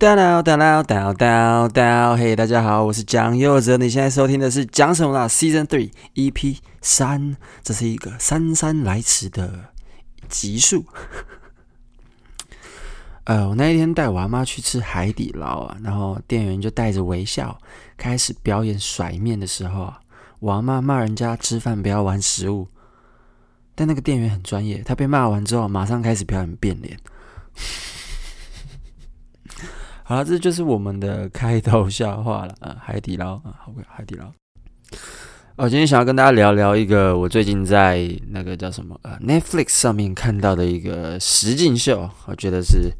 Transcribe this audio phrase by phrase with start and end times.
[0.00, 9.66] 哒啦哒啦哒哒哒，嘿，大家好，我是蒋佑哲，你现在收听的是蒋什么啦？Season Three EP 三，这是一个姗姗来迟的
[10.26, 10.86] 集数。
[13.24, 17.60] 呃，我那一天带我阿妈去吃海底捞啊，然后店员就带着微笑
[17.98, 20.00] 开始表演甩面的时候啊，
[20.38, 22.68] 我阿妈骂人家吃饭不要玩食物，
[23.74, 26.98] 但那个店员很专业，他被骂完之后马上开始表演变脸。
[30.10, 32.76] 好，这就是我们的开头笑话了啊！
[32.82, 34.24] 海底捞啊，好贵，海底捞。
[35.54, 42.90] 我今天想要跟大家聊聊一个我最近在那个叫什么啊 Netflix 上面看到的一个实境秀，我觉得是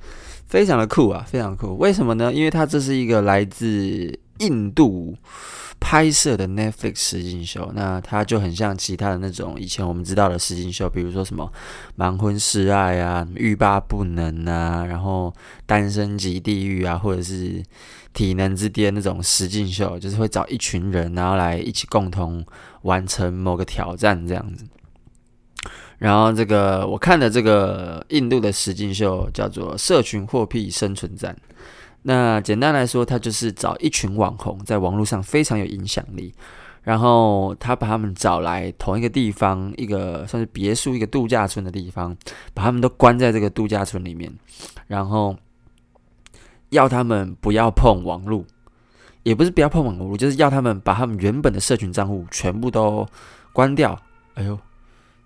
[0.47, 1.77] 非常的酷啊，非常酷。
[1.79, 2.33] 为什么呢？
[2.33, 5.17] 因为它这是一个来自印度
[5.79, 11.51] 拍摄的 Netflix 实境秀，那它就很像其他的那种以前我们知道的实境秀，比如说什么
[11.97, 15.33] 盲婚试爱啊、欲罢不能啊，然后
[15.65, 17.63] 单身即地狱啊，或者是。
[18.13, 22.45] 体能之巅那种实境秀，就是会找一群人，然后来一起共同
[22.83, 24.65] 完成某个挑战这样子。
[25.97, 31.33] 然后这个我看的这个印度的实境秀叫做《社群货币生存战》。
[32.03, 36.35] 那简单来说，他就是找一群网红，在网络上非常有影响力，
[36.83, 42.17] 然后他把他们找来同一个地方，一个算是别墅、一个度假村的地方，
[42.55, 44.33] 把他们都关在这个度假村里面，
[44.87, 45.37] 然后。
[46.71, 48.45] 要他们不要碰网络，
[49.25, 53.05] 也不是不要碰网络，就是要他们把他们原本的社群账户全部都
[53.53, 53.99] 关掉。
[54.35, 54.57] 哎呦，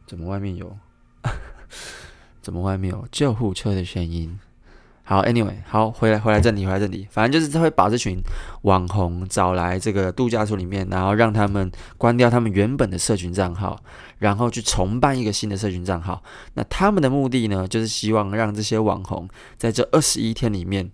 [0.07, 0.75] 怎么外面有？
[2.41, 4.41] 怎么外面有救护车的声音？
[5.07, 7.07] 好，Anyway，好，回来，回来正题，回来正题。
[7.11, 8.19] 反正就是他会把这群
[8.63, 13.79] 网红找来这个度假村里面，然后让他们关掉他们原本的社群账号，
[14.19, 16.23] 然后去重办一个新的社群账号。
[16.55, 20.91] 那他们的目的呢，就是希望让这些网红在这二十一天里面。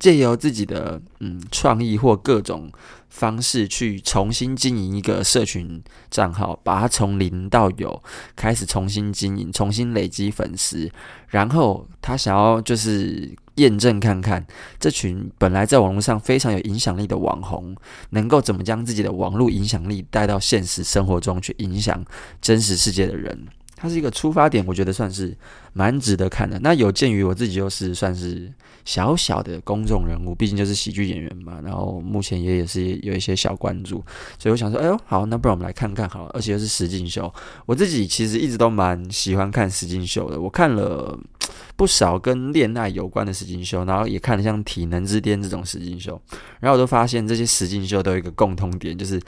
[0.00, 2.72] 借由自己的嗯创意或各种
[3.10, 5.80] 方式去重新经营一个社群
[6.10, 8.02] 账号，把它从零到有
[8.34, 10.90] 开始重新经营，重新累积粉丝，
[11.28, 14.46] 然后他想要就是验证看看
[14.78, 17.76] 这群本来在网络上非常有影响力的网红，
[18.10, 22.02] 能够怎么将自己的网络影响力带到现实生活中去影响
[22.40, 23.46] 真实世界的人。
[23.80, 25.34] 它是一个出发点，我觉得算是
[25.72, 26.58] 蛮值得看的。
[26.58, 28.52] 那有鉴于我自己又是算是
[28.84, 34.04] 小小的公众人物，毕竟就是喜剧演员嘛，然后目前也也是有一些小关注，
[34.38, 36.30] 所以我想说，哎呦，好，那不然我们来看看好了。
[36.34, 37.32] 而且又是实境秀，
[37.64, 40.38] 我自己其实一直都蛮喜欢看实境秀的。
[40.38, 41.18] 我看了
[41.74, 46.20] 不少跟恋爱有关的实境秀，然后也看了像《体能之巅》这种实境秀，
[46.60, 49.18] 然后我都发现这些实境秀都有一个共通点，就是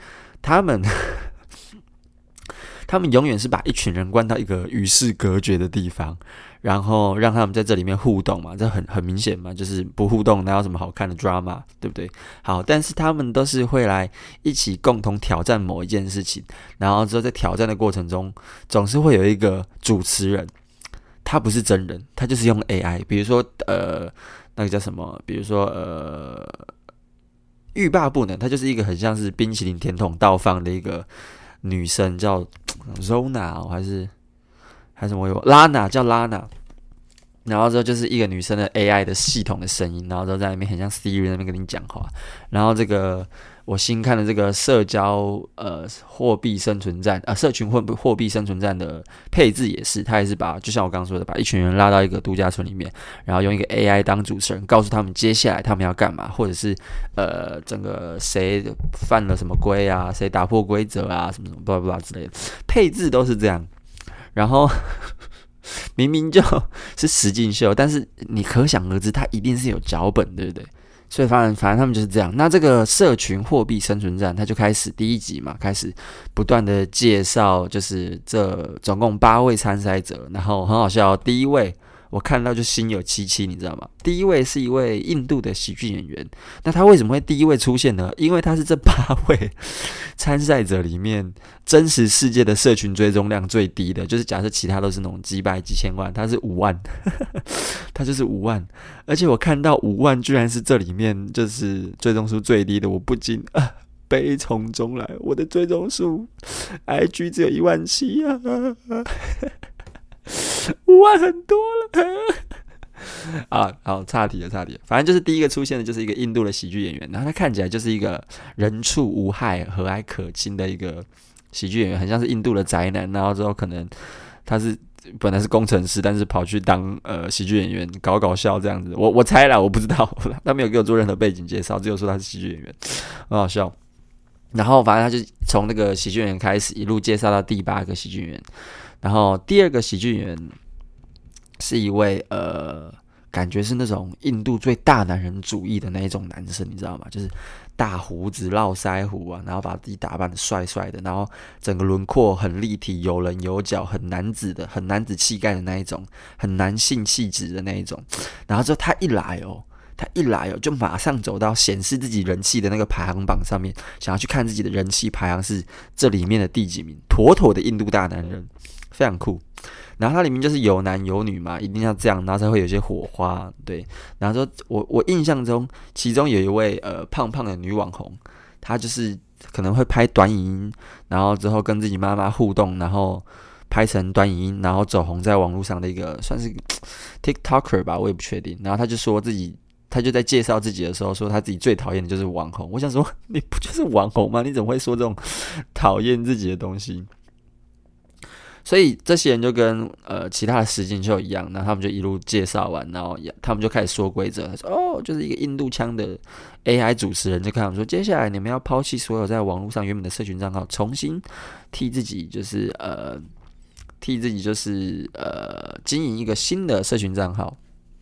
[0.43, 0.79] 他们。
[2.93, 6.15] 他们永远是把一群人关到一个与世隔绝的地方，
[6.61, 12.07] 然后让他们在这里面互动嘛，这很很明显嘛，就是不互动哪有什么好看的 drama，对不对？
[12.43, 14.07] 好，但是他们都是会来
[14.43, 16.43] 一起共同挑战某一件事情，
[16.77, 18.31] 然后之后在挑战的过程中，
[18.69, 20.47] 总是会有一个主持人，
[21.23, 24.07] 他不是真人，他就是用 AI，比如说呃
[24.53, 26.47] 那个叫什么，比如说呃
[27.73, 31.03] 欲罢不能，他就是一个很像是冰淇淋甜筒倒放的一个
[31.61, 32.47] 女生叫。
[32.95, 34.07] Zona 还是
[34.93, 36.43] 还是什么有拉娜叫 Lana，，
[37.43, 42.07] 然后之后就是一个女生的 AI 的系统的声音，然后之后在里面很像 Siri 那边跟你讲话，
[42.49, 43.27] 然后这个。
[43.65, 49.01] 我新看的这个社交呃货币生存战啊，社群货货币生存战的
[49.31, 52.91] 配置也是，他也是把就像我刚刚说的，把一群人拉到一个度假村里面，
[53.23, 56.75] 然后用一个 AI 当主持人，告诉他们接下来他们要干嘛，或者是
[57.15, 58.61] 呃整个谁
[59.07, 62.33] 犯了什么规啊，谁打破规则啊，什么什么巴拉巴拉之类的，
[62.67, 63.65] 配置都是这样。
[64.33, 64.69] 然后
[65.95, 66.41] 明明就
[66.97, 70.65] 是实境秀，但是你可想而知，它一定是有脚本，对不对？
[71.13, 72.33] 所以反正反正他们就是这样。
[72.35, 75.93] 那这个社群货币生存战，他就开始第一集嘛，开始
[76.33, 81.71] 不断的介绍，就是这总共八位参赛者，然后很好笑，第一位。
[82.13, 83.89] 我看到就心有戚戚，你知道吗？
[84.03, 86.23] 第一位是一位印度的喜剧演员，
[86.63, 88.11] 那他为什么会第一位出现呢？
[88.17, 88.93] 因为他是这八
[89.27, 89.49] 位
[90.15, 91.33] 参赛者里面
[91.65, 96.79] 真实世界的社群追踪量最低的，就是假设其他都是那种几百几千万，他是五万，
[97.95, 98.63] 他就是五万，
[99.07, 103.71] 而且我看到五万居然是这里面就是追踪数最低的，我不禁啊
[104.07, 106.27] 悲从中来，我的追踪数
[106.85, 108.39] IG 只有一万七啊。
[110.85, 111.89] 五万很多了
[113.49, 113.71] 啊！
[113.83, 114.79] 好，差题了，差题了。
[114.85, 118.23] 反正就是第一个出现的，就是一个印度的喜剧演员，然后他看起来就是一个
[118.55, 121.03] 人畜无害、和蔼可亲的一个
[121.51, 123.11] 喜剧演员，很像是印度的宅男。
[123.11, 123.87] 然后之后可能
[124.45, 124.77] 他是
[125.19, 128.93] 本来是工程师，但是跑去当呃喜剧演员，搞搞笑这样子。
[128.95, 130.09] 我我猜啦，我不知道，
[130.45, 132.73] 他没有给我做任何背景介绍，只有说他是喜剧演员，
[133.29, 133.73] 很好笑。
[134.53, 138.41] 然后反正他就从那个喜剧演员开始，一路介绍到第八个喜剧演员。
[139.03, 140.49] 然后第二个喜剧演员
[141.59, 142.89] 是一位呃，
[143.29, 147.05] 感觉是那种印度最大男人主义的那一种男生，你知道吗？
[147.11, 147.29] 就是
[147.75, 151.29] 大胡子、络腮胡啊，然后把自己打扮得帅帅的，然后
[151.59, 156.05] 整个轮廓很立体、有棱有角，很男子的、很男子气概的那一种，
[156.37, 158.01] 很男性气质的那一种。
[158.47, 159.63] 然后之后他一来哦。
[159.95, 165.63] 他一来哦，就马上走到显示自己人气的那个排行榜上面，想要去看自己的人气排行是
[165.95, 166.97] 这里面的第几名。
[167.07, 168.43] 妥妥的印度大男人，
[168.93, 169.37] 非常酷。
[169.97, 173.51] 然后它里面就是有男有女嘛，一定要这样，然后才会有些火花。
[173.65, 173.85] 对，
[174.19, 178.11] 然后说我我印象中，其中有一位呃胖胖的女网红，
[178.61, 179.17] 她就是
[179.51, 180.73] 可能会拍短影音，
[181.09, 183.23] 然后之后跟自己妈妈互动，然后
[183.69, 186.53] 拍成短影音，然后走红在网络上的一个算是
[187.21, 188.57] TikToker 吧，我也不确定。
[188.63, 189.55] 然后他就说自己。
[189.89, 192.67] 他就在介绍自己的时候说，他自己最讨厌的就是网红。
[192.71, 194.41] 我想说， 你不就是网红吗？
[194.41, 195.15] 你怎么会说这种
[195.71, 197.05] 讨厌自己的东西？
[198.65, 204.55] 所以这些人就跟呃其他的实境秀一样，那他们就一路介绍完，然后也他们就开始说规则。
[204.55, 206.17] 说：“哦，就是一个印度腔的
[206.65, 211.21] AI 主持人，就跟他们说，接下来你们要抛弃所有在网络上原本的社群账号，重新
[211.71, 213.19] 替自己就是呃
[213.99, 217.55] 替自己就是呃经营一个新的社群账号。”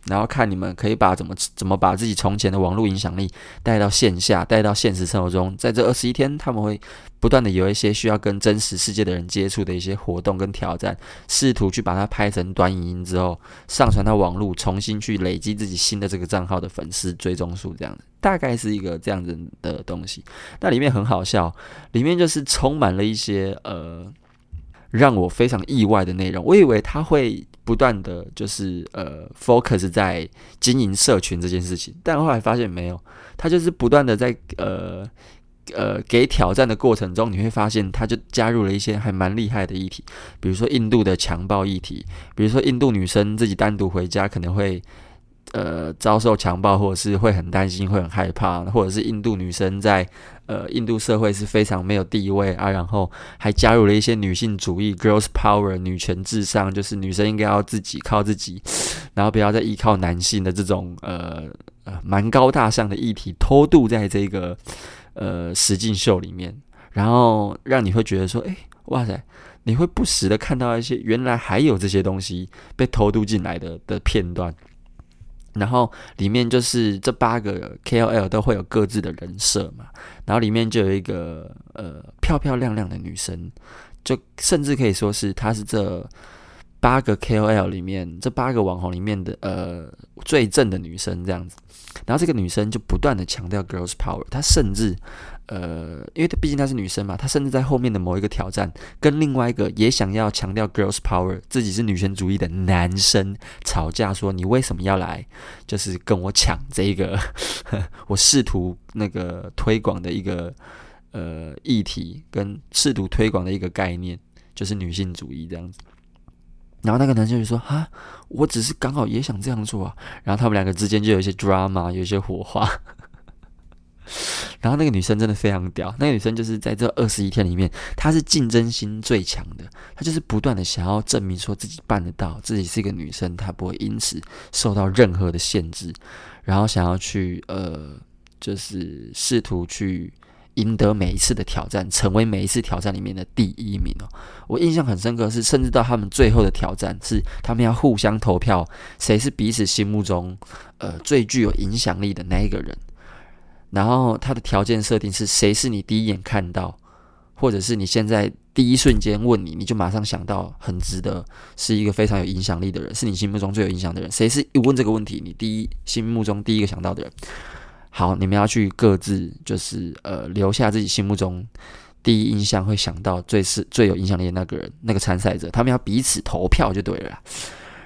[0.06, 3.30] 然后看你们可以把怎么怎么把自己从前的网络影响力
[3.62, 5.56] 带到线下，带到现实生活中。
[5.56, 6.80] 在这二十一天，他们会
[7.20, 10.96] 不断的有一些需要跟真实世界的人接触的一些活动跟挑战，
[11.28, 20.24] 试图去把它拍成短影音之后上传到网络，重新去累积自己新的这个账号的粉丝追踪数，这样子大概是一个这样子的东西。
[20.60, 21.54] 那里面很好笑，
[21.92, 24.04] 里面就是充满了一些呃
[24.92, 26.44] 让我非常意外的内容。
[26.44, 27.44] 我以为他会。
[27.64, 30.28] 不断的就是呃，focus 在
[30.58, 33.00] 经营社群这件事情，但后来发现没有，
[33.36, 35.08] 他就是不断的在呃
[35.72, 40.02] 呃给挑战的过程中，你会发现他就加入了一些还蛮厉害的议题，
[40.40, 42.04] 比如说印度的强暴议题，
[42.34, 44.82] 比如说印度女生自己单独回家可能会。
[45.52, 50.08] 呃，遭受强暴，或者是会很担心，会很害怕，或者是印度女生在
[50.46, 58.62] 呃印度社会是非常没有地位啊，然后还加入了一些女性主义，girls power，女权至上，就是女生应该要自己靠自己，
[59.12, 61.42] 然后不要再依靠男性的这种呃
[61.84, 64.56] 呃蛮高大上的议题，偷渡在这个
[65.12, 66.56] 呃实境秀里面，
[66.92, 68.56] 然后让你会觉得说，哎，
[68.86, 69.22] 哇塞，
[69.64, 74.54] 你会不时的看到一些原来还有这些东西被偷渡进来的的片段。
[75.54, 79.86] 然后里面就是这八个 KOL 都会有各自的人设嘛，
[80.24, 83.50] 然后里面就有一个呃漂漂亮亮的女生，
[84.02, 86.08] 就甚至可以说是她是这
[86.82, 89.88] 八个 KOL 里面这八个网红里面的呃
[90.24, 91.56] 最正的女生这样子。
[92.06, 94.96] 然后这个女生就不断的强调 girls power，她甚至。
[95.46, 105.26] 呃，因为她毕竟她是女生嘛，她甚至在后面的某一个挑战，跟另外一个也想要强调 girls power、自己是女权主义的男生吵架，说你为什么要来，
[105.66, 107.18] 就是跟我抢这个，
[108.06, 110.54] 我试图那个推广的一个
[111.10, 114.18] 呃议题，跟试图推广的一个概念，
[114.54, 115.80] 就是女性主义这样子。
[116.82, 117.88] 然后那个男生就说：“啊，
[118.28, 119.94] 我只是刚好也想这样做啊。”
[120.24, 122.68] 然后他们两个之间就有一些 drama，有一些火花。
[124.60, 134.20] 然后那个女生真的非常屌，那个女生就是在这二十一天里面，她是竞争心最强的，她就是不断的想要证明说自己办得到，自己是一个女生，她不会因此
[134.52, 135.92] 受到任何的限制，
[136.42, 137.96] 然后想要去呃，
[138.40, 140.12] 就是试图去
[140.54, 144.08] 赢得每一次的挑战，成为每一次挑战里面的第一名哦。
[144.46, 148.68] 我印象很深刻是，甚至到他们最后的挑战是，他们要互相投票，
[148.98, 150.36] 谁是彼此心目中
[150.78, 152.76] 呃最具有影响力的那一个人。
[153.70, 156.76] 然后他的条件设定是谁是你第一眼看到，
[157.34, 161.24] 或者是你现在第一瞬间问你，你就马上想到很值得，
[161.56, 164.12] 是一个非常有影响力的人，是你心目中最有影响的人。
[164.12, 167.12] 谁是一问这个问题，你第一心目中第一个想到的人？
[167.94, 171.46] 好，你们要去各自就是呃留下自己心目中
[172.02, 177.18] 第一印象会想到最是最有影响力的那个人，那个参赛者，他们要彼此投票就对了。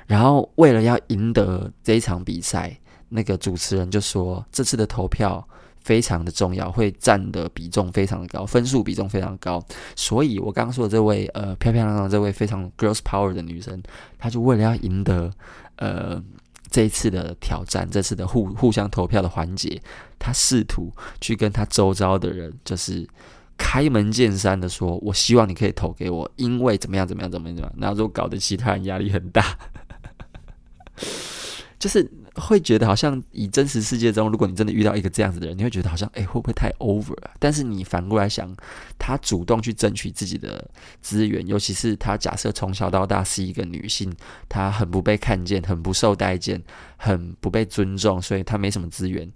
[0.06, 5.46] 然后为了要赢得这一场比赛，那个主持人就说这次的投票。
[5.86, 9.64] 非常的重要，会占的比重非常的高，分数比重非常的高。
[9.94, 13.80] 所以我刚刚说的这位呃漂漂亮亮这位非常 girls power 的女生，
[14.18, 15.30] 她就为了要赢得
[15.76, 16.20] 呃
[16.76, 19.80] 这次的挑战，这次的互互相投票的环节，
[20.18, 20.92] 他试图
[21.22, 23.08] 去跟他周遭的人就是
[23.56, 29.56] 开门见山的说：“我希望你可以投给我，因为怎么样怎么样怎么样怎么样。”然后就搞得其他人压力很大，
[31.80, 32.12] 就是。
[32.36, 37.30] 会觉得好像以真实世界中，如果你真的遇到一个这样子的人，你会觉得好像哎，会不会太 over 啊？
[37.38, 38.54] 但是你反过来想，
[38.98, 40.68] 他主动去争取自己的
[41.00, 44.14] 资源，尤其是他假设从小到大是一个女性，
[44.48, 46.62] 她很不被看见，很不受待见，
[46.96, 49.30] 很不被尊重，所以她没什么资源。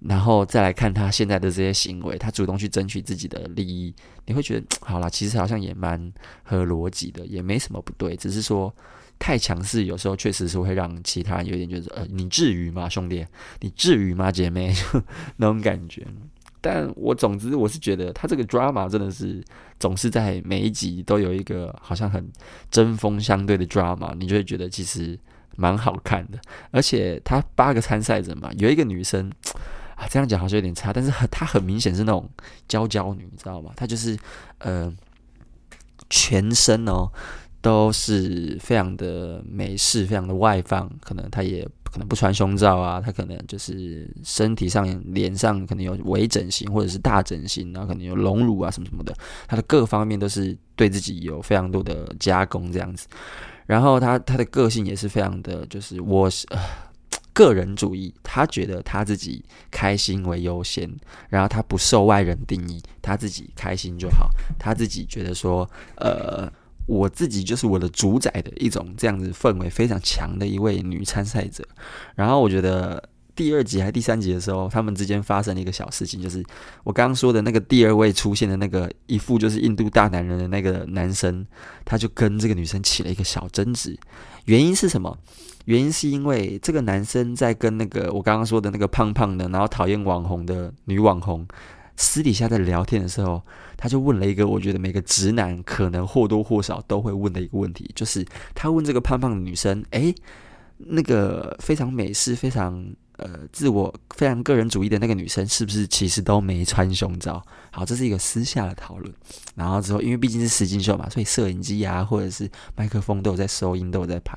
[0.00, 3.94] 然后再来看他现在的这些行为，他主动去争取自己的利益，
[4.26, 8.74] 你会觉得好啦，其实好像也蛮合逻辑的，也没什么不对，只是说。
[9.22, 13.24] 太强势，有时候确实是会让其他人有点觉得，呃，你至于吗，兄弟？
[13.60, 14.74] 你至于吗，姐妹？
[15.38, 16.04] 那种感觉。
[16.60, 19.40] 但我总之我是觉得，他这个 drama 真的是
[19.78, 22.28] 总是在每一集都有一个好像很
[22.68, 25.16] 针锋相对的 drama，你就会觉得其实
[25.54, 26.38] 蛮好看的。
[26.72, 29.30] 而且他八个参赛者嘛，有一个女生
[29.94, 32.28] 啊，这样讲好像有点差，但是她很明显是那种
[32.66, 33.70] 娇娇女，你知道吗？
[33.76, 34.18] 她就是
[34.58, 34.92] 呃，
[36.10, 37.08] 全身哦。
[37.62, 49.14] 都是非常的美式，非常的外放，可能他也可能不穿胸罩啊，他可能就是身体上、脸上可能有微整形或者是大整形，然后可能有隆乳啊什么什么的，
[49.46, 53.06] 他的各方面都是对自己有非常多的加工这样子。
[53.64, 56.58] 然后他他的个性也是非常的，就是我是呃
[57.32, 60.92] 个人主义，他觉得他自己开心为优先，
[61.28, 64.28] 然后他不受外人定义，他自己开心就好，
[64.58, 66.52] 他自己觉得说呃。
[66.86, 71.64] 我自己就是我的主宰的一种这样子氛围非常强的一位女参赛者。
[72.14, 73.02] 然后我觉得
[73.34, 76.44] 第二集还是第三集的时候，他们之间发生了一个小事情，就是
[76.84, 81.46] 我刚刚说的那个第二位出现的那个一副就是印度大男人的那个男生，
[81.84, 83.98] 他就跟这个女生起了一个小争执。
[84.46, 85.16] 原因是什么？
[85.66, 91.46] 原因是因为这个男生在跟那个我刚刚说的那个胖胖的，然后讨厌网红的女网红。
[91.96, 93.40] 私底下在聊天的时候，
[93.76, 100.14] 他就问了一个我觉得每个直男可能或多或少都会问的一个问题，就是他问这个胖胖的女生：“诶，
[100.78, 102.84] 那个非常美式、非常
[103.18, 109.14] 呃自我、非常个人主义的那个女生，是不是其实都没穿胸罩？”好，这是一个私下的讨论。
[109.54, 114.34] 然后之后，因为毕竟是实境秀嘛，所以摄影机啊或者是麦克风都有在收音，都有在拍，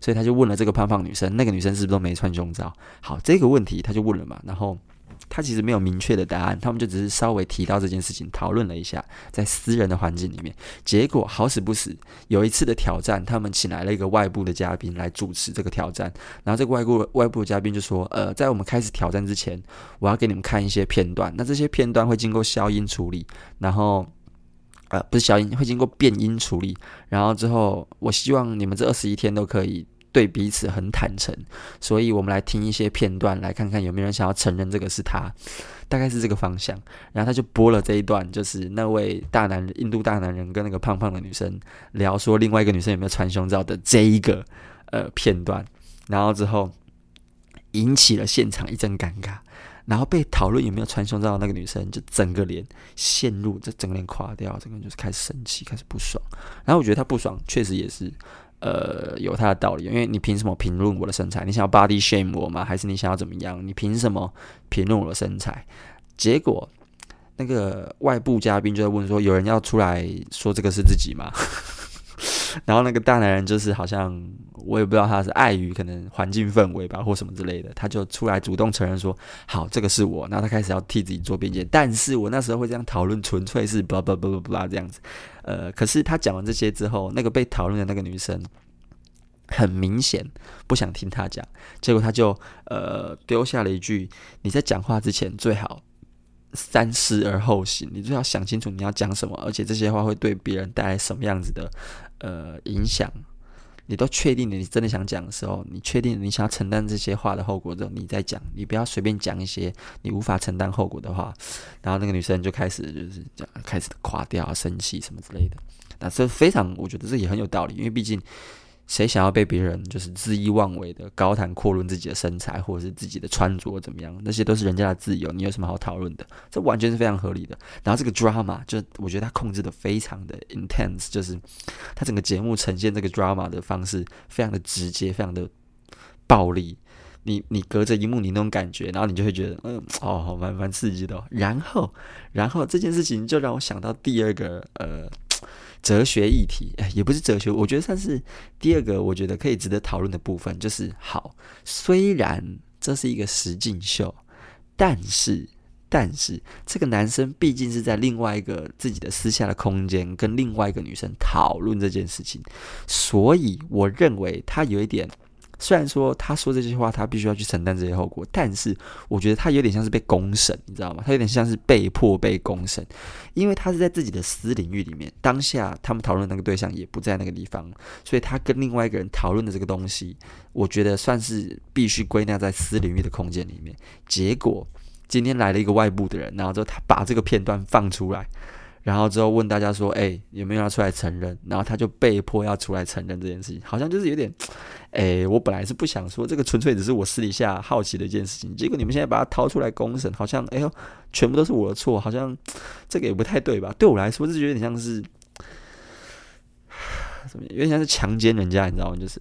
[0.00, 4.78] 所以他就问了这个胖胖女生：“那个女生是不是都没穿胸罩？”好，这个问题他就问了嘛，然后。
[5.34, 10.54] 他其实没有明确的答案，他们就只是稍微提到这件事情，讨论了一下，在私人的环境里面。
[10.84, 11.96] 结果好死不死，
[12.28, 16.12] 有一次的挑战，他们请来了一个外部的嘉宾来主持这个挑战。
[16.44, 19.58] 然后这个外部外部的嘉宾就说：“呃，在我们开始挑战之前，
[20.00, 21.32] 我要给你们看一些片段。
[21.34, 23.26] 那这些片段会经过消音处理，
[23.58, 24.06] 然后
[24.88, 26.76] 呃，不是消音，会经过变音处理。
[27.08, 31.34] 然后之后，我希望你们这二十一天都可以。”对彼此很坦诚，
[31.80, 35.32] 所以我们来听一些片段，来看看有没有人想要承认这个是他，
[35.88, 36.78] 大概是这个方向。
[37.12, 41.58] 然后他就播了这一段，就是那位大男人，印度大男人跟那个胖胖的女生
[41.92, 44.44] 聊说，另外一个女生有没有穿胸罩的这一个
[44.90, 45.64] 呃片段。
[46.08, 46.70] 然后之后
[47.70, 49.38] 引起了现场一阵尴尬，
[49.86, 52.62] 然后被讨论有没有穿胸罩的那个女生就整个脸
[52.96, 56.22] 陷入，这整个脸垮掉，整个人就是开始生气，开始不爽。
[56.66, 58.12] 然后我觉得他不爽，确实也是。
[58.62, 61.44] 呃，有他的道理，因为你凭什么评论我的身材？
[61.44, 62.64] 你想要 body shame 我吗？
[62.64, 63.60] 还是你想要怎么样？
[63.66, 64.32] 你凭什么
[64.68, 65.66] 评论我的身材？
[66.16, 66.68] 结果
[67.36, 71.32] 那个外部嘉宾就在问说：“有人要出来说这个是自己吗？”
[72.64, 74.22] 然后那个大男人就是好像
[74.64, 85.00] 我也不知道他是碍于可能环境氛围吧，或什么之类的，他就出来主动承认说：“好，这个是我。”然后他开始要替自己做辩解，但是我那时候会这样讨论，纯粹是 blah blah blah blah 这样子。
[85.42, 88.40] 呃，可是他讲完这些之后，那个被讨论的那个女生
[89.48, 90.24] 很明显
[90.66, 91.44] 不想听他讲，
[91.80, 94.08] 结果他就呃丢下了一句
[94.42, 95.82] ：“你在讲话之前最好
[96.52, 101.68] 三思而后行，你最好想清楚你要讲什么，而且这些话会对别人带来什么样子的。”
[102.22, 103.12] 呃，影响
[103.86, 109.70] 你都确定了，你真的想讲的时候，你确定你想要承担这些话的后果之后，你再讲，你不要随便讲一些
[110.02, 111.34] 你无法承担后果的话。
[111.82, 115.56] 然后那个女生就开始就是讲，开始垮掉啊、生气什么之类的。
[115.98, 118.18] 那这非常，我觉得这也很有道理，因为毕竟。
[118.92, 124.14] 谁想要被别人就是恣意妄为的高谈阔论自己的身材或者是自己的穿着怎么样？
[124.22, 126.26] 那些都是人家的自由，你有什么好讨论的？
[126.50, 127.58] 这完全是非常合理的。
[127.82, 131.40] 然后这个 drama 就我觉得他控制的非常的 intense，就是
[131.94, 135.48] 他整个节目呈现这个 drama 的方式非常的直接，非常的
[136.26, 136.76] 暴力。
[137.22, 141.18] 你你隔着荧幕你那种感觉，然后你就会觉得嗯哦，蛮蛮刺激的。
[141.30, 141.90] 然后
[142.32, 145.08] 然后这件事情就让我想到第二个呃。
[145.82, 148.22] 哲学议题，也不是哲学，我觉得算是
[148.60, 151.34] 第二个，我觉得可以值得讨论的部分，就是好，
[151.64, 154.14] 虽然这是一个实境秀，
[154.76, 155.48] 但是
[155.88, 162.40] 但是这个男生毕竟是在另外一个自己的私下的空间跟另外一个女生讨论这件事情，
[162.86, 165.08] 所以我认为他有一点。
[165.62, 168.76] 虽然说他说这些话，他必须要去承担这些后果，但是
[169.08, 171.04] 我觉得他有点像是被公审，你知道吗？
[171.06, 172.84] 他有点像是被迫被公审，
[173.34, 177.70] 因为他是在自己的私领域里面，当下他们讨论那个对象也不在那个地方，
[178.04, 180.16] 所以他跟另外一个人讨论的这个东西，
[180.52, 183.76] 我觉得算是必须归纳在私领域的空间里面。
[184.08, 184.66] 结果
[185.06, 188.26] 今天来了一个外部的人，然后之后他把这个片段放出来。
[188.82, 194.32] 然后之后问大家说：“哎，有没有要出来承认？”然后他就被迫要出来承认这件事情，好像就是有点，
[194.90, 198.56] 哎，我本来是不想说这个，纯粹只是我私底下好奇的一件事情。
[198.56, 200.70] 结果你们现在把它掏出来公审，好像哎呦，
[201.12, 202.36] 全部都是我的错，好像
[202.88, 203.74] 这个也不太对吧？
[203.78, 205.02] 对我来说，这就有点像是。
[207.30, 207.44] 什么？
[207.50, 208.96] 有点像是强奸人家，你知道吗？
[208.96, 209.20] 就是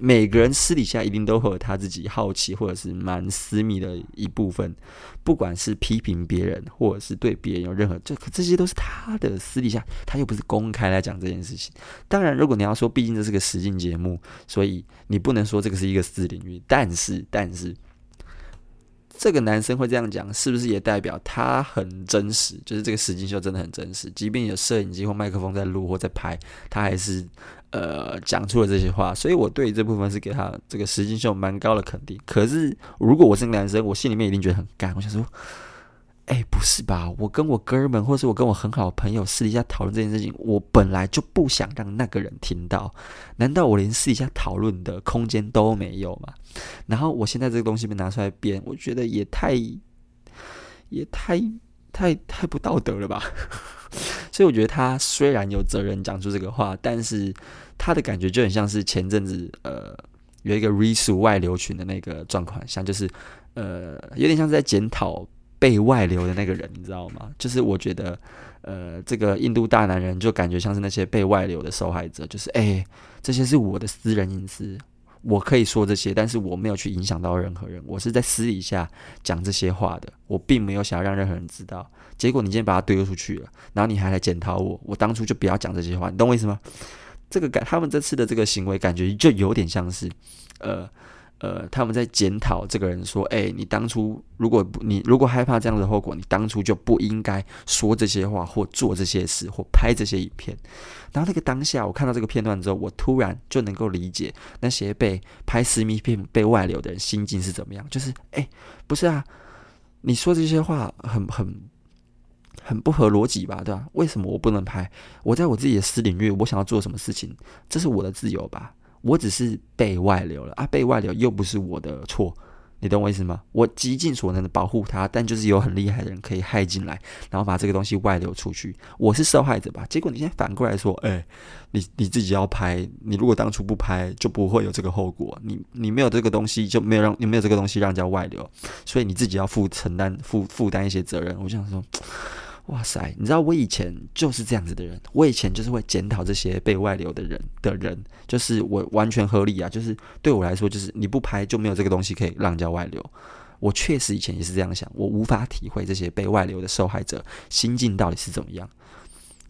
[0.00, 4.74] 每个人私底下一定都会有他自己好奇或者是蛮私密的一部分，
[5.22, 11.72] 不管是批评别人，或者是对别人有任何，这可这些都是他的私底下，他又不是公开来讲这件事情。
[12.08, 16.62] 当然，如果你要说，毕竟这是个实境节目，所以你不能说这个是一个私领域。
[16.66, 17.74] 但是，但是。
[19.18, 22.54] 这个男生会这样讲，是不是也代表他很真实？
[22.64, 26.38] 就是这个实境秀真的很真实，即便有摄影机或麦克风在录或在拍，
[26.70, 27.26] 他还是
[27.70, 29.12] 呃讲出了这些话。
[29.12, 32.16] 所以我对这部分是给他这个实境秀蛮高的肯定。
[32.24, 34.94] 可是如果我是男生，我心里面一定觉得很干。
[34.94, 35.26] 我想说。
[36.28, 37.10] 哎，不是吧？
[37.16, 42.94] 我跟我哥们，或是我跟我很好的朋友私底下讨论这件事情，我本来就不想让那个人听到。
[43.36, 46.34] 难道我连私底下讨论的空间都没有吗？
[46.86, 49.54] 然后我现在这个东西被拿出来编，我觉得也太、
[50.90, 51.42] 也太、
[51.94, 53.22] 太、太不道德了吧？
[54.30, 57.32] 所以我觉得他虽然有责任讲出这个话，但是
[57.78, 59.96] 他的感觉就很像是前阵子呃
[60.42, 63.08] 有一个 Risu 外流群的那个状况，像就是
[63.54, 65.26] 呃有点像是在检讨。
[65.58, 67.30] 被外流的那个人，你知道吗？
[67.38, 68.18] 就是我觉得，
[68.62, 72.84] 呃，这个印度大男人就感觉像是那些被外流的受害者，就是哎，
[73.22, 74.78] 这些是我的私人隐私，
[75.22, 78.88] 我可以说这些，但是我没有去影响到任何人，我是在私底下
[79.24, 81.90] 讲这些话的，我并没有想要让任何人知道。
[82.16, 86.58] 结果你今天把他丢出去了，然后你还来检讨我，我当初就不要讲这些话，你懂我意思吗？
[87.28, 90.08] 这个感，他们这次的这个行为感觉就有点像是，
[90.60, 90.88] 呃。
[91.40, 100.56] 呃，他们在检讨这个人说：“哎、你当初如果你如果害怕这样的后果，你当初就不应该说这些话，或做这些事，或拍这些影片。”
[101.12, 107.86] 然后那个当下，我看到这个片段之后，我突然就能够理解那些被拍私密片被外流的人心境是怎么样。
[107.88, 108.48] 就是，哎、
[108.86, 109.24] 不是啊，
[110.00, 111.54] 你说这些话很很
[112.62, 113.62] 很不合逻辑吧？
[113.64, 113.86] 对吧？
[113.92, 114.90] 为什么我不能拍？
[115.22, 117.34] 我在我自己的私领域，我想要做什么事情，
[117.68, 118.74] 这是我的自由吧？
[119.02, 122.34] 我只是被外流了啊，被外流又不是我的错，
[122.80, 123.42] 你懂我意思吗？
[123.52, 129.86] 我极尽所能的保护他，但就是有很厉害的人可以害进来，然后把这个东西外流出去，我是受害者吧？
[129.88, 131.24] 结果你现在反过来说，哎、
[131.72, 135.38] 你你自己要拍，你如果当初不拍，就不会有这个后果。
[135.42, 138.48] 你你没有这个东西，就没有让你没有这个东西让人家外流，
[138.84, 141.36] 所以你自己要负承担负负担一些责任。
[141.42, 141.82] 我想说。
[142.68, 153.04] 哇塞，你知道我以前就是这样子的人，我以前就是会检讨这些被外流的人的人，就是我完全合理啊，就是对我来说，就是你不拍就没有这个东西可以让人家外流。
[153.58, 158.68] 我确实以前也是这样想，我无法体会这些被外流的受害者心境到底是怎么样。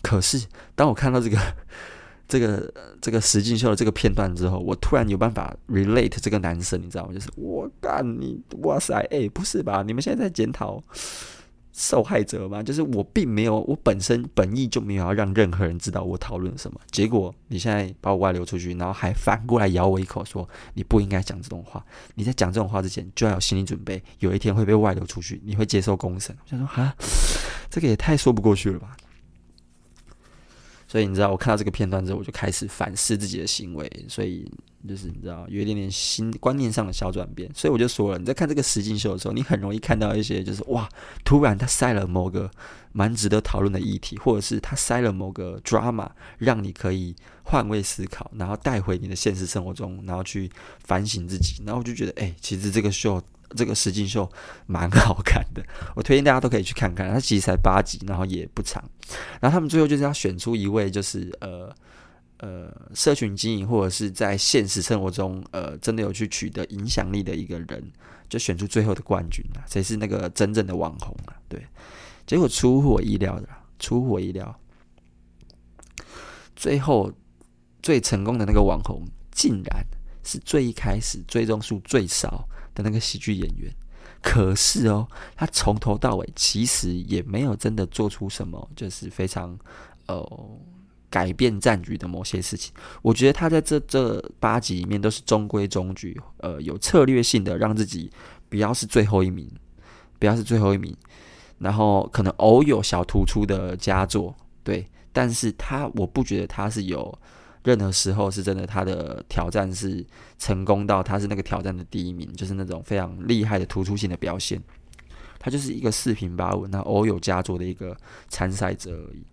[0.01, 0.41] 可是
[0.77, 1.37] 当我看到这个
[2.29, 7.13] 这个这个石进秀的这个片段之后，我突然有办法 relate 这个男生，你知道吗？
[7.13, 9.83] 就是我干你，哇塞，哎、不是吧？
[9.85, 10.81] 你们现在在检讨？
[11.79, 16.81] 受害者吗，就是我并没有，我本身本意就没有要让任何人知道我讨论什么。
[16.91, 21.85] 结果你现在把我外流出去，然后还反过来咬我一口，说你不应该讲这种话。
[22.17, 26.37] 你在讲这种话之前，就要有心理准备，有一天会被外流出去，你会接受公审。
[26.43, 26.93] 我想说，啊，
[27.71, 28.97] 这个也太说不过去了吧。
[30.89, 33.89] 所以你知道，我看到这个片段之后，我就开始反思自己的行为。
[34.09, 34.51] 所以
[34.89, 37.49] 就是你知道，有一点点新观念上的小转变。
[37.55, 40.89] 所以我就说了，你在看这个实境秀的时候，你很容易看到一些，就是哇，
[41.25, 42.51] 突然他塞了某个
[42.93, 50.51] 蛮值得讨论的议题，或者是他塞了某个 drama，让你可以换位思考，然后带回你的现实生活中，然后去
[50.85, 51.63] 反省自己。
[51.67, 53.23] 然后我就觉得，哎，其实这个秀。
[53.57, 54.31] 这个实境秀
[54.67, 55.65] 蛮好看的，
[55.97, 57.11] 我推荐大家都可以去看看。
[57.11, 58.83] 它其实才八集，然后也不长。
[59.41, 61.75] 然后他们最后就是要选出一位，就是呃
[62.39, 67.93] 呃，社群经营或者是在现实生活中呃真的有去取得影响力的一个人，
[68.29, 71.35] 就选出最后的冠军了，谁是那个真正的网红啊？
[71.49, 71.67] 对，
[72.27, 74.55] 结果出乎我意料的，出乎我意料，
[76.55, 77.11] 最后
[77.83, 79.85] 最成功的那个网红，竟然
[80.23, 82.47] 是最一开始追踪数最少
[82.79, 83.69] 的那个喜剧演员，
[84.23, 89.59] 可是哦，他从头到尾其实也没有真的做出什么，就是非常
[90.07, 90.25] 呃
[91.11, 92.73] 改变战局的某些事情。
[93.03, 98.09] 我觉得他在这这八集里面都是中规中矩，呃，有策略性的让自己
[98.49, 99.51] 不要是最后一名，
[100.21, 100.97] 不要是最后一名，
[101.59, 107.19] 然后可能偶有小突出的佳作，对，但是他我不觉得他是有。
[107.65, 110.05] 任何时候是真的，他的挑战是
[110.39, 114.63] 成功到他是那个挑战的第一名，就是那种非常厉害的突出性的表现。
[115.39, 117.97] 他就是一个四平八稳，那偶有佳作的一个
[118.29, 119.25] 参赛者而已。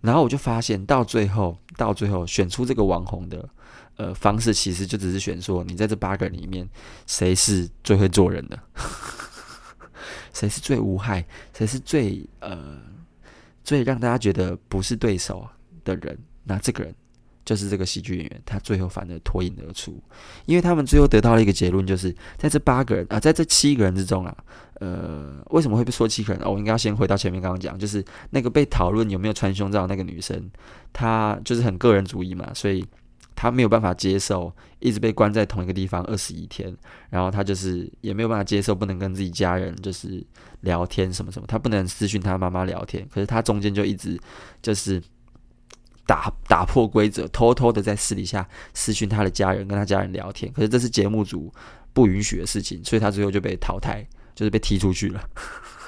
[0.00, 3.48] 然后我就发现，到最后，到最后选出这个网红的
[3.96, 6.68] 呃方式，其实就只是选说，你在这八个人里面，
[7.08, 8.56] 谁是最会做人的，
[10.32, 12.80] 谁是最无害，谁是最呃
[13.64, 15.44] 最让大家觉得不是对手
[15.82, 16.94] 的人，那这个人。
[17.48, 19.98] 就是这个喜剧演员，他最后反而脱颖而出，
[20.44, 24.36] 因为他们最后得到了一个结论，就是在这八个人啊，在这七个人之中啊，
[24.80, 26.42] 呃，为什么会被说七个人？
[26.42, 30.50] 哦，我应该要先回到前面刚刚讲，就是那个被讨论有没有穿胸罩那个女生，
[30.92, 32.84] 她就是很个人主义嘛，所以
[33.34, 36.76] 她没有办法接受一直被关在同一个地方二十一天，
[37.08, 40.22] 然后她就是也没有办法接受不能跟自己家人就是
[40.60, 44.20] 聊天什么什么，她不能私讯她妈妈聊天，可是她中间就一直
[44.60, 45.02] 就是。
[46.08, 50.50] 打打破规则，偷偷的在私底下私讯他的家人，跟他家人聊天。
[50.54, 51.52] 可是这是节目组
[51.92, 54.02] 不允许的事情，所以他最后就被淘汰，
[54.34, 55.22] 就是被踢出去了。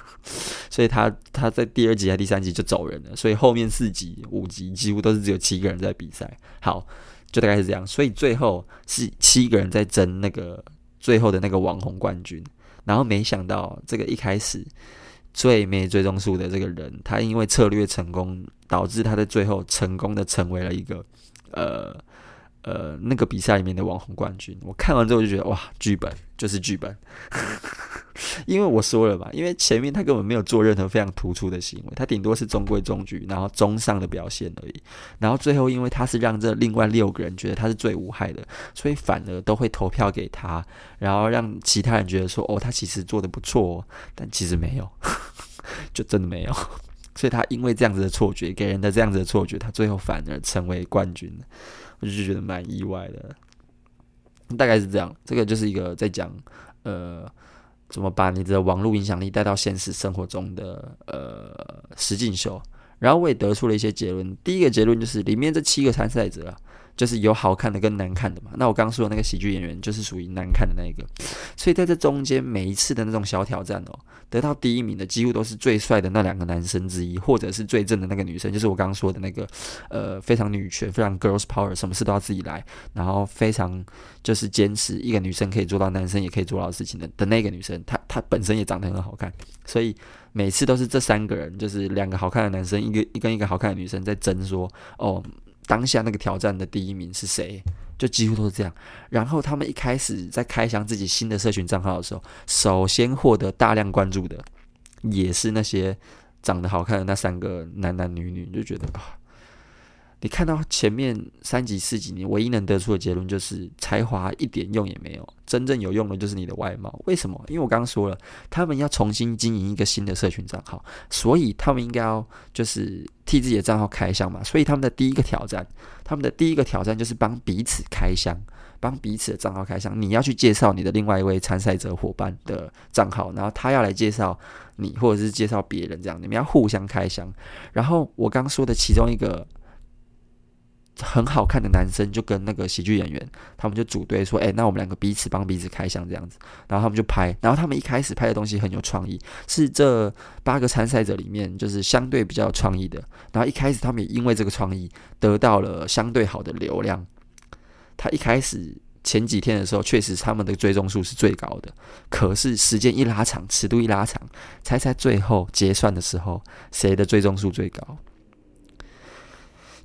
[0.69, 3.17] 所以他他在第二集还第三集就走人了。
[3.17, 6.31] 所以后面四集、五集几乎都是只有七个人在比赛。
[6.61, 6.87] 好，
[7.33, 7.87] 就大概是这样。
[7.87, 10.63] 所以最后是七个人在争那个
[11.01, 12.45] 最后的那个网红冠军。
[12.85, 14.63] 然后没想到这个一开始。
[15.33, 21.05] 最没追踪数的这个人，他因为策略成功，导致他在最后成功的成为了一个，
[21.53, 21.97] 呃
[22.63, 24.59] 呃，那个比赛里面的网红冠军。
[24.63, 26.97] 我看完之后就觉得，哇，剧本就是剧本。
[28.47, 34.83] 因为我说了嘛，因为前面他根本没有做任何非常突出的行为，他顶多是中规中矩，然后中上的表现而已。
[35.19, 38.43] 然后最后，因为他是让这另外六个人觉得他是最无害的，
[38.75, 40.65] 所以反而都会投票给他，
[40.99, 44.89] 然后让其他人觉得说，哦，他其实做得不错哦，但其实没有，
[45.95, 46.53] 就真的没有。
[47.15, 51.33] 所以他因为这样子的错觉，给人的这样子的错觉，他最后反而成为冠军，
[52.01, 53.35] 我就觉得蛮意外的。
[54.57, 56.31] 大概是这样，这个就是一个在讲，
[56.83, 57.31] 呃。
[57.91, 61.53] 怎么把你的网络影响力带到现实生活中的呃
[61.97, 62.61] 实境秀？
[62.99, 64.37] 然后我也得出了一些结论。
[64.45, 66.57] 第一个结论就是，里面这七个参赛者啊。
[67.01, 71.03] 就是有好看的跟难看的嘛，那我刚刚说的那个喜剧演员就是属于难看的那一个，
[71.57, 79.49] 所以在这中间每一次的那种小挑战哦，得到第一名的几乎都是最帅的那两个男生之一，或者是最正的那个女生，就是我刚刚说的那个
[79.89, 83.83] 呃非常女权、非常 girls power，什么事都要自己来，然后非常
[84.23, 89.33] 就是坚持一个女生可以做到男生也可以做到的事情的的那个女生，她她本身也长得很好看，
[89.65, 89.97] 所以
[90.33, 95.23] 每次都是这三个人，就是两个好看的男生，一个一跟一个好看的女生在争说哦。
[95.71, 97.63] 当下那个挑战的第一名是谁？
[97.97, 98.75] 就几乎都是这样。
[99.09, 104.37] 然后他们一开始在开箱自己新的社群账号的时候，首先获得大量关注的
[105.03, 105.97] 也是那些
[106.43, 109.20] 长得好看的那三个男男女女，就觉得啊。
[110.23, 116.95] 你看到前面三集四集，你唯一能得出的结论就是才华一点用也没有，真正有用的就是你的外貌。
[117.07, 117.43] 为什么？
[117.49, 118.19] 因为我刚刚说了，
[118.51, 124.45] 他们要重新经营一个新的社群账号，所以他们应该要就是替自己的账号开箱嘛。
[124.45, 125.67] 所以他们的第一个挑战，
[126.05, 128.39] 他们的第一个挑战就是帮彼此开箱，
[128.79, 129.99] 帮彼此的账号开箱。
[129.99, 134.39] 你要去介绍你的另外一位参赛者伙伴的账号，然后他要来介绍
[134.77, 137.33] 你，或者是介绍别人，这样你们要互相开箱。
[137.73, 139.49] 然后我刚刚说的其中一个。
[141.01, 153.03] 很好看的男生就跟那个喜剧演员，他们就组队说：“哎，那我们两个彼此帮彼此开箱这样子。”然后他们就拍，然后他们一开始拍的东西很有创意，是这八个参赛者里面就是相对比较有创意的。
[153.33, 157.07] 然后一开始他们也因为这个创意得到了相对好的流量。
[157.97, 161.73] 他一开始前几天的时候，确实他们的追踪数是最高的。
[162.11, 164.21] 可是时间一拉长，尺度一拉长，
[164.63, 167.97] 猜猜最后结算的时候，谁的追踪数最高？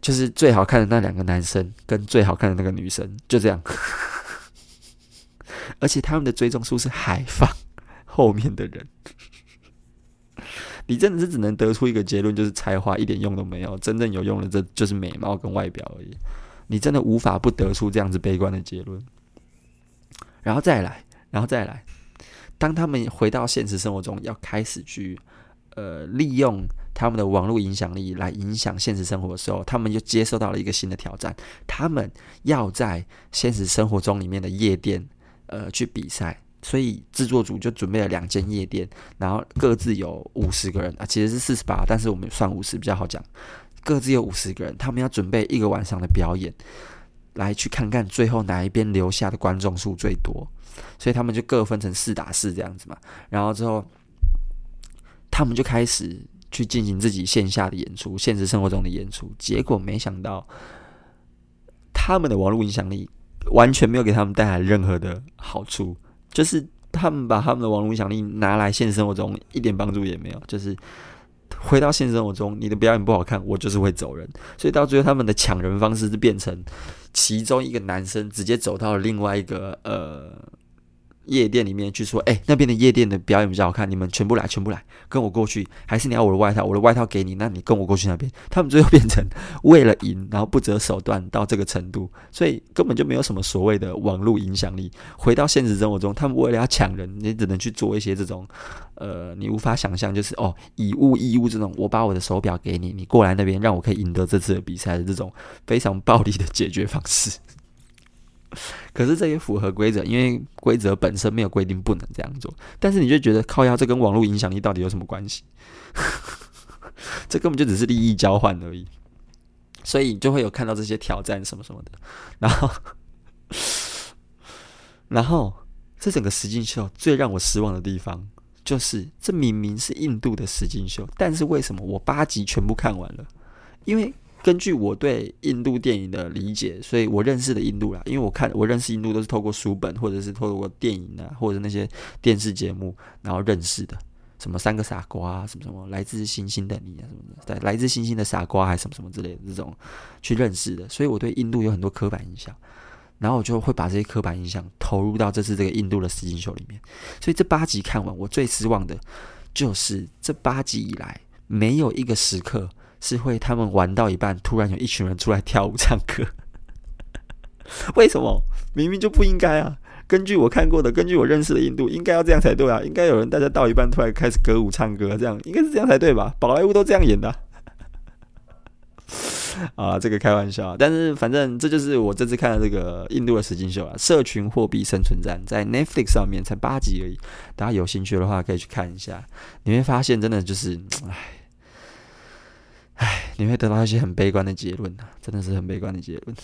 [0.05, 3.59] 就是最好看的那两个男生跟最好看的那个女生，就这样。
[5.81, 7.49] 而且他们的追踪数是海放
[8.05, 8.87] 后面的人。
[10.85, 16.15] 你真的是只能得出一个结论，就是才华一点用都没有，真正有用的这就是美貌跟外表而已。
[16.67, 19.03] 你真的无法不得出这样子悲观的结论。
[20.43, 21.83] 然后再来，然后再来，
[22.59, 25.19] 当他们回到现实生活中，要开始去
[25.73, 26.63] 呃利用。
[26.95, 31.36] 他们的网络影响力来影响现实生活的时候，他们就接受到了一个新的挑战。
[31.67, 32.10] 他们
[32.43, 35.05] 要在现实生活中里面的夜店，
[35.47, 43.23] 呃，去比赛，所以制作组就准备了两间夜店，然后各自有五十个人啊，其实是四十八，但是我们算五十比较好讲。
[43.84, 46.51] 各自有五十个人，他们要准备一个晚上的表演，
[47.34, 50.47] 来去看看最后哪一边留下的观众数最多。
[50.99, 52.97] 所以他们就各分成四打四这样子嘛，
[53.29, 53.86] 然后之后
[55.31, 56.19] 他们就开始
[56.55, 59.29] 去进行自己线下的演出，现实生活中的演出。
[59.37, 60.47] 结果没想到，
[61.93, 63.09] 他们的网络影响力
[63.51, 65.97] 完全没有给他们带来任何的好处，
[66.31, 70.41] 就是他们把他们的网络影响力拿来现实生活中一点帮助也没有。
[70.47, 70.73] 就是
[71.59, 74.25] 回到现实生活中，你的表演不好看，我就是会走人。
[74.57, 76.63] 所以到最后，他们的抢人方式是变成
[77.11, 80.31] 其中一个男生直接走到了另外一个呃。
[81.27, 85.67] 夜店里面去说，哎、那边的夜店的表演比较好看，你们全部来，全部来，跟我过去。
[85.85, 88.31] 还是你要我的外套，我的外套给你，那你跟我过去那边。
[88.49, 89.23] 他们最后变成
[89.63, 94.91] 为了赢，然后不择手段到这个程度，所以根本就没有什么所谓的网络影响力。
[95.17, 98.47] 回到现实生活中，他们为了要抢人，你只能去做一些这种，
[98.95, 105.31] 呃，你无法想象，就是哦，以物易物这种，我把我的手表给你，你过来那边让我可以赢得这次的比赛的这种
[105.65, 107.39] 非常暴力的解决方式。
[108.93, 112.53] 可是这也符合规则，因为规则本身没有规定不能这样做。
[112.79, 115.43] 但是你就觉得靠腰，这跟网络影响力到底有什么关系？
[117.27, 118.85] 这根本就只是利益交换而已。
[119.83, 121.91] 所以你就会有看到这些挑战什么什么的。
[122.39, 122.69] 然后，
[125.09, 125.53] 然后
[125.99, 128.27] 这整个实境秀最让我失望的地方，
[128.63, 133.25] 就是这明明是印度的实境秀，但是为什么我八集全部看完了？
[133.85, 134.13] 因为。
[134.45, 141.89] 根据我对印度电影的理解，所以我认识的印度啦，因为我看我认识印度都是透过书本或者是透过电影啊，或者那些
[142.21, 143.97] 电视节目，然后认识的，
[144.38, 149.75] 什么三个傻瓜啊，什么什么来自星星的你啊，什么的，对，来自星星的傻瓜还什么什么之类的这种
[150.21, 152.55] 去认识的，所以我对印度有很多刻板印象，
[153.17, 156.79] 然后我就会把这些刻板印象投入到这次这个印度的实境秀里面，
[157.19, 158.95] 所以这八集看完，我最失望的
[159.55, 162.69] 就是这八集以来没有一个时刻。
[162.99, 166.23] 是会他们玩到一半，突然有一群人出来跳舞唱歌，
[167.95, 168.41] 为什么？
[168.73, 169.77] 明明就不应该啊！
[170.05, 172.81] 根据我看过的，根据我认识的印度，应该要这样才对啊！
[172.84, 176.36] 应该有人大家到一半突然开始歌舞唱歌，这样应该是这样才对吧？
[176.39, 177.29] 宝莱坞都这样演的
[179.75, 179.97] 啊！
[179.97, 187.17] 这个开玩笑，但是反正这就是我这次看的这个印度的实境秀啊，《社群货币生存战》在 Netflix 上面才八集而已，
[187.55, 189.23] 大家有兴趣的话可以去看一下，
[189.63, 190.77] 你会发现真的就是，
[191.08, 191.35] 唉。
[192.95, 196.36] 唉，你会得到一些很悲观的结论啊，真的是很悲观的结论。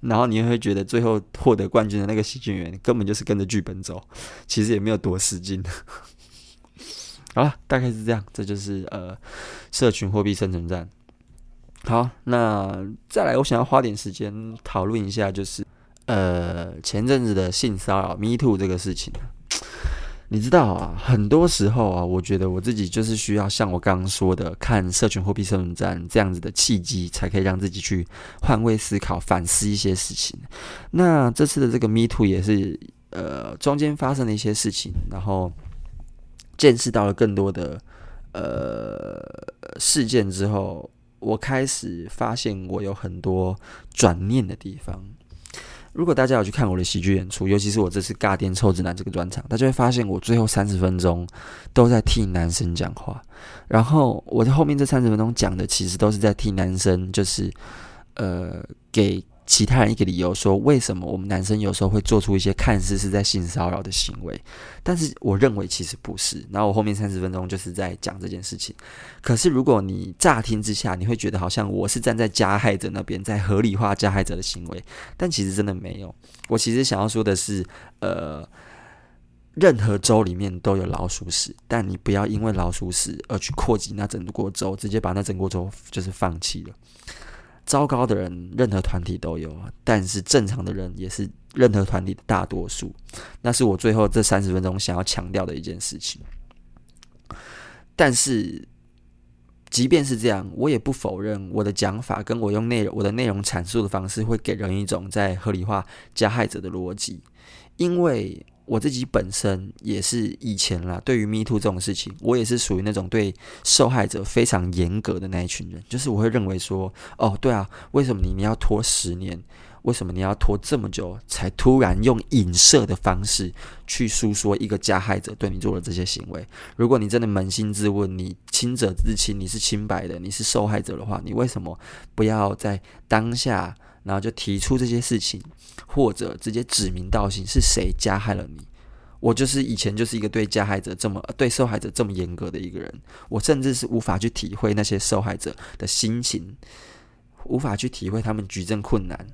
[0.00, 4.02] 然后你又会觉得最后获得冠军的那个喜剧演员根本就是跟着剧本走，
[4.46, 5.62] 其实也没有多使劲。
[7.34, 9.16] 好了，大概是这样，这就是呃，
[9.70, 10.88] 社群货币生存战。
[11.84, 15.64] 好，那再来，我想要花点时间讨论一下，就是
[16.06, 19.12] 呃，前阵子的性骚扰 Me Too 这个事情。
[20.32, 28.06] 你知道啊，很多时候啊，我觉得我自己就是需要像我刚刚说的，看社群货币生存战这样子的契机，才可以让自己去
[28.40, 30.40] 换位思考、反思一些事情。
[30.92, 35.52] 那这次的这个 Me Too 也是，呃，中间发生了一些事情，然后
[36.56, 37.78] 见识到了更多的
[38.32, 39.20] 呃
[39.78, 43.54] 事件之后，我开始发现我有很多
[43.92, 45.04] 转念的地方。
[45.92, 51.26] 如果大家有去看我的喜剧演出，尤其是我这次尬电臭直男这个专场，大家会发现我最后三十分钟
[51.72, 53.22] 都在替男生讲话，
[53.68, 57.52] 然后我在后面这三十分钟讲的其实都是在替男生，就是
[58.14, 59.22] 呃给。
[59.52, 64.40] 其他人一个理由说，为什么我们男生有时候会做出一些看似是在性骚扰的行为，
[64.82, 66.42] 但是我认为其实不是。
[66.50, 68.74] 然后我后面三十分钟就是在讲这件事情。
[69.20, 74.82] 可是如果你乍听之下，你会觉得好像我是站在加害者那边，在合理化加害者的行为，
[75.18, 76.14] 但其实真的没有。
[76.48, 77.62] 我其实想要说的是，
[77.98, 78.48] 呃，
[79.52, 86.74] 任何州里面都有老鼠屎，但你不要因为老鼠屎而去扩及那整个州，直接把那整个州就是放弃了。
[87.72, 89.50] 糟糕的人，任何团体都有，
[89.82, 92.94] 但是正常的人也是任何团体的大多数。
[93.40, 96.20] 那是我最后这三十分钟想要强调的一件事情。
[97.96, 98.68] 但是，
[99.70, 105.82] 即便是这样，我也不否认我的讲法跟我用内容、我的内容阐述的方式会给人一种在合理化
[106.14, 107.22] 加害者的逻辑，
[107.78, 108.44] 因为。
[108.64, 115.82] 我自己本身也是以前啦，对于 Me Too 这种事情，我也是属于那种对受害者非常严格的那一群人。
[115.88, 119.42] 就是我会认为说，哦，对啊，为什么你你要拖十年？
[119.82, 123.52] 为什么你要拖这么久才突然用影射的方式
[123.84, 126.46] 去诉说一个加害者对你做的这些行为？
[126.76, 131.76] 如果你真的扪心自问，你清者自清，你是清白的，你是受害者的话，你为什么
[132.14, 133.74] 不要在当下？
[134.04, 135.40] 然后就提出这些事情，
[135.86, 138.66] 或者直接指名道姓是谁加害了你？
[139.20, 142.92] 我就是以前就是一个对加害者这么对受害者这么严格的一个人，
[143.28, 146.56] 我甚至是无法去体会那些受害者的心情，
[147.44, 149.26] 无法去体会他们举证困难，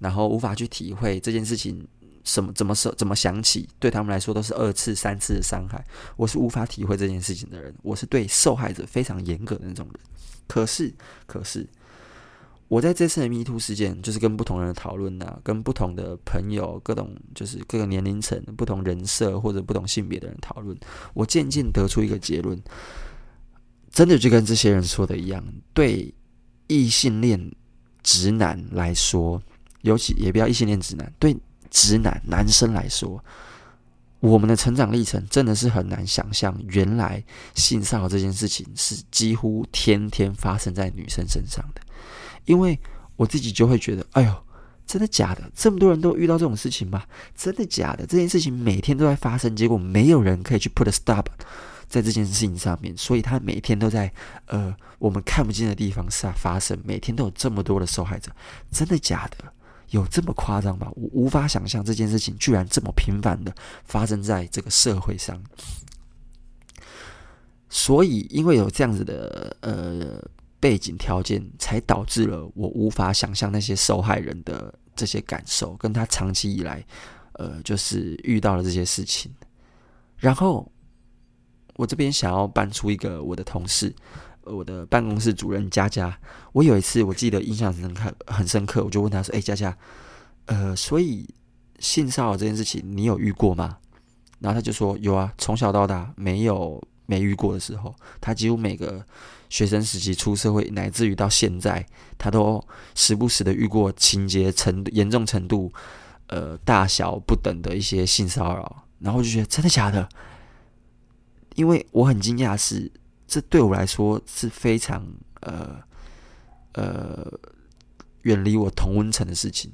[0.00, 1.86] 然后无法去体会这件事情
[2.24, 5.84] 什么怎么怎么想起，对他们来说都是二次三次的伤害，
[6.16, 10.00] 我是无法体会这件事情的人，我是对受害者非常严格的那种人。
[10.48, 10.92] 可是，
[11.26, 11.64] 可是。
[12.70, 20.78] 我在这次的 MeToo 事件，就是跟不同人讨论呐，跟不同的朋友、各种就是各个年龄层、不同人设或者不同性别的人讨论，
[21.12, 22.56] 我渐渐得出一个结论，
[23.90, 26.14] 真的就跟这些人说的一样，对
[26.68, 27.50] 异性恋
[28.04, 29.42] 直男来说，
[29.82, 31.36] 尤其也不要异性恋直男，对
[31.70, 33.20] 直男男生来说，
[34.20, 37.20] 我们的成长历程真的是很难想象，原来
[37.56, 41.80] 性骚扰这件事情是几乎天天发生在女生身上的。
[42.50, 42.76] 因为
[43.14, 44.34] 我自己就会觉得，哎呦，
[44.84, 45.50] 真的假的？
[45.54, 47.04] 这么多人都遇到这种事情吗？
[47.36, 48.04] 真的假的？
[48.04, 51.26] 这件事情每天都在发生，结果没有人可以去 put a stop
[51.88, 54.12] 在这件事情上面，所以他每天都在
[54.46, 58.32] 呃我们看不见的地方上发生，每天都有这么多的受害者，
[58.72, 59.52] 真的假的？
[59.90, 60.88] 有这么夸张吗？
[60.96, 65.40] 我无法想象这件事情居然这么频繁的发生在这个社会上。
[67.68, 70.20] 所以，因为有这样子的呃。
[70.60, 76.84] 背景条件才导致了我无法想象那些受害人的这些感受，跟他长期以来，
[77.32, 79.34] 呃，就是遇到了这些事情。
[80.18, 80.70] 然后
[81.76, 83.94] 我这边想要搬出一个我的同事，
[84.42, 86.14] 我的办公室主任佳佳。
[86.52, 89.74] 我有一次我记得印象很深刻，很深刻，我就问他说：“哎，佳佳，
[90.44, 91.26] 呃，所以
[91.78, 93.78] 性骚扰这件事情你有遇过吗？”
[94.40, 99.02] 然后他就说：“有啊，从小到大没有没遇过的时候，他几乎每个。”
[99.50, 101.84] 学生时期出社会，乃至于到现在，
[102.16, 105.70] 他都时不时的遇过情节程严重程度，
[106.28, 110.08] 呃，大小不等的一些性骚扰，然后就觉得真的假的？
[111.56, 112.90] 因为我很惊讶是，
[113.26, 115.04] 这对我来说是非常
[115.40, 115.82] 呃
[116.74, 117.26] 呃
[118.22, 119.72] 远离我同温层的事情，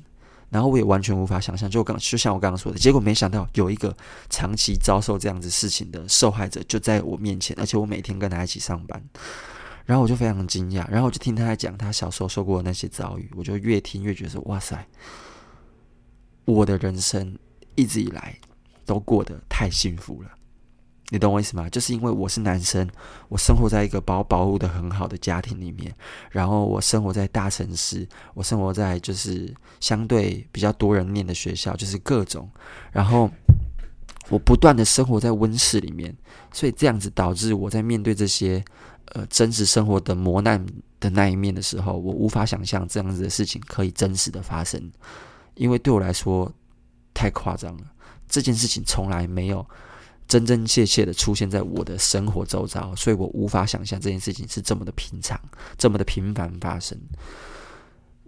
[0.48, 3.94] 然后我也完全无法想象，就刚就像我刚刚说的，结果没想到有一个
[4.30, 9.00] 长期遭受这样子事情的受害者就在我面前，而且我每天跟他一起上班。
[9.86, 14.86] 然后我就非常惊讶，然后我就听他在讲他小时候受过的那些遭遇，我就越听越觉得说哇塞，
[16.44, 17.38] 我的人生
[17.76, 18.36] 一直以来
[18.84, 20.30] 都过得太幸福了，
[21.10, 21.70] 你懂我意思吗？
[21.70, 22.88] 就是因为我是男生，
[23.28, 25.94] 我生活在一个保保护的很好的家庭里面，
[26.30, 32.50] 然后我生活在大城市，我生活在就是相对比较多人念的学校，就是各种，
[32.90, 33.30] 然后
[34.28, 36.16] 我不断的生活在温室里面，
[36.52, 38.64] 所以这样子导致我在面对这些。
[39.12, 40.66] 呃，真实生活的磨难
[40.98, 44.90] 的那一面的时候，我无法想象这样子的事情可以真实的发生，
[45.54, 46.52] 因为对我来说
[47.14, 47.84] 太夸张了。
[48.28, 49.64] 这件事情从来没有
[50.26, 55.40] 真真切切的出现在我的生活周遭，所以我无法想象这件事情是这么的平常，
[55.78, 56.98] 这么的频繁发生。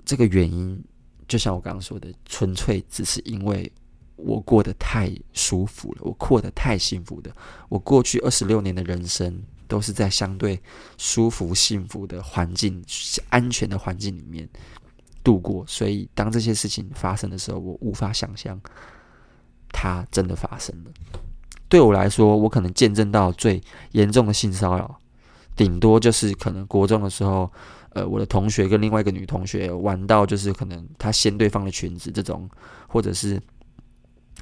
[0.04, 0.80] 这个原因，
[1.26, 3.70] 就像我刚刚说的，纯粹只是因为
[4.18, 7.32] 我过得太舒服了，我过得太幸福了。
[7.70, 9.42] 我过去二十六年的人生。
[9.68, 10.58] 都是在相对
[10.96, 12.82] 舒服、幸福的环境、
[13.28, 14.48] 安全的环境里面
[15.22, 18.58] 度过，所以当这些事情发生的时候，我无法想象
[19.70, 20.90] 它真的发生了。
[21.68, 24.98] 对我来说，我可能见证到最严重的性骚扰，
[25.54, 27.52] 顶多就是可能国中的时候，
[27.90, 32.48] 呃，我的同学跟另外一个女同学玩到，就是可能她掀对方的裙子这种，
[32.86, 33.38] 或者是。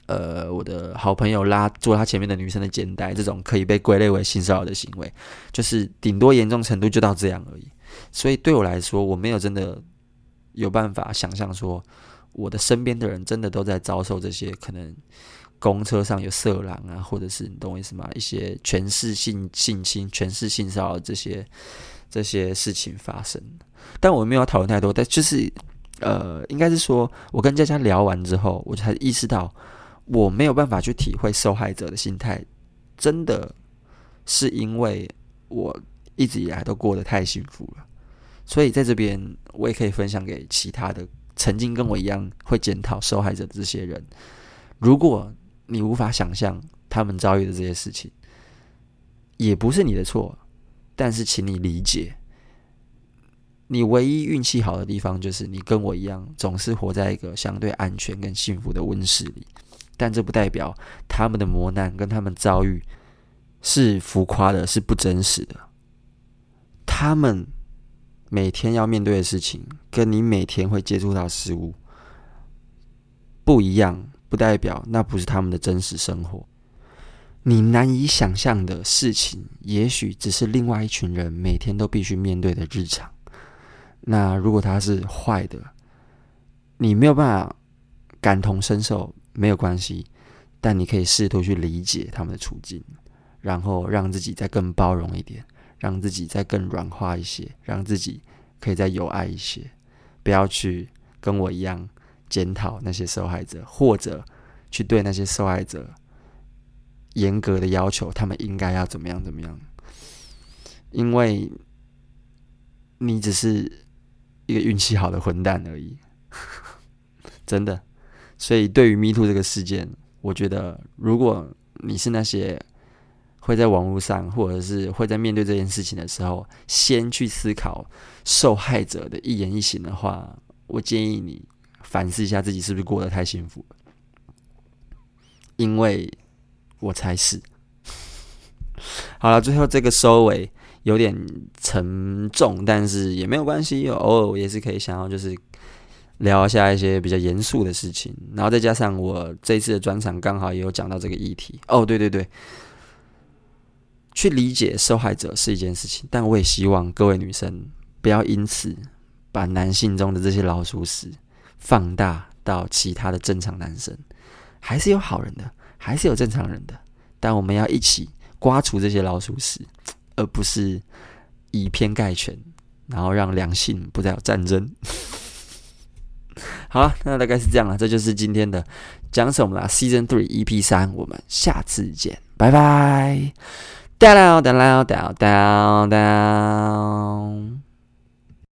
[0.07, 5.13] 呃，我的好朋友拉坐他前面的女生的肩带，这种可以被归类为性骚扰的行为，
[5.51, 7.69] 就是顶多严重程度就到这样而已。
[8.13, 9.83] 所以对我来说，我没有真的
[10.53, 11.83] 有办法想象说，
[12.31, 14.95] 我的身边的人真的都在遭受这些可能
[15.59, 18.09] 公车上有色狼啊，或者是你懂我意思吗？
[18.15, 21.45] 一些权势性性侵、权势性骚扰这些
[22.09, 23.43] 这些事情发生。
[23.99, 25.53] 但我没有讨论太多，但就是
[25.99, 29.53] 呃，应该是说我跟佳佳聊完之后，我才意识到。
[30.07, 32.45] 我没有办法去体会受害者的心态，
[32.97, 33.55] 真的
[34.25, 35.09] 是因为
[35.49, 35.79] 我
[36.15, 37.85] 一直以来都过得太幸福了，
[38.45, 44.03] 所以在这边我也可以分享给其他的曾经跟我一样会检讨受害者的这些人。
[44.79, 45.33] 如果
[45.67, 48.11] 你无法想象他们遭遇的这些事情，
[49.37, 50.39] 也不是你的错，
[50.95, 52.17] 但是请你理解，
[53.67, 59.47] 你唯一运气好的地方就是你跟我一样，总是活在一个相对安全跟幸福的温室里。
[59.97, 60.75] 但这不代表
[61.09, 62.83] 他们的磨难跟他们遭遇
[63.63, 65.57] 是浮夸的，是不真实的。
[66.85, 67.47] 他们
[68.31, 71.75] 每天要面对的事情，跟你每天会接触到事物
[73.45, 76.47] 不一样，不代表那不是他们的真实生活。
[77.43, 83.09] 你难以想象的事情，也许只是另外一群人每天都必须面对的日常。
[84.01, 85.61] 那如果他是坏的，
[86.79, 87.57] 你没有办法
[88.21, 90.07] 感同身受，没有关系，
[90.61, 92.83] 但你可以试图去理解他们的处境，
[93.41, 95.45] 然后让自己再更包容一点，
[95.79, 98.23] 让自己再更软化一些，让自己
[98.59, 99.71] 可以再有爱一些，
[100.23, 100.89] 不要去
[101.21, 101.89] 跟我一样
[102.29, 104.25] 检讨那些受害者，或者
[104.71, 105.95] 去对那些受害者
[107.15, 109.61] 严格的要求，他们应该要怎么样怎么样，
[110.91, 111.53] 因为
[112.99, 113.85] 你只是。
[114.49, 115.99] 一个运气好的混蛋而已，
[117.45, 117.83] 真的。
[118.39, 119.89] 所以对于 Me Too 这个事件，
[120.21, 121.49] 我觉得如果
[121.81, 122.61] 你是那些
[123.41, 127.89] 会在网络上，或者是会在面对这件事情的时候，先去思考
[128.25, 131.43] 受害者的一言一行的话，我建议你
[131.83, 133.77] 反思一下自己是不是过得太幸福了，
[135.57, 136.11] 因为
[136.81, 137.41] 我才是。
[139.19, 140.51] 好了，最后这个收尾。
[140.83, 141.13] 有点
[141.61, 145.37] 沉重，但是也没有关系，偶尔我也是可以想要就是
[146.19, 151.61] 聊一下一些比较严肃的事情，然后再加上我这次的专场刚好也有讲到这个议题。
[151.69, 152.29] 哦，对对对，
[154.15, 157.67] 去理解受害者是一件事情，但我也希望各位女生
[158.01, 158.75] 不要因此
[159.33, 161.11] 把男性中的这些老鼠屎
[161.59, 163.97] 放大到其他的正常男生，
[164.61, 166.79] 还是有好人的，还是有正常人的，
[167.21, 168.09] 但我们要一起
[168.39, 169.61] 刮除这些老鼠屎。
[170.19, 170.81] 而不是
[171.51, 172.35] 以偏概全，
[172.87, 174.67] 然后让两性不再有战争。
[176.69, 178.65] 好了，那大概是这样了，这就是今天的
[179.11, 183.33] 讲什么啦？Season Three EP 三，我们下次见，拜拜。
[183.99, 187.66] down down down down down。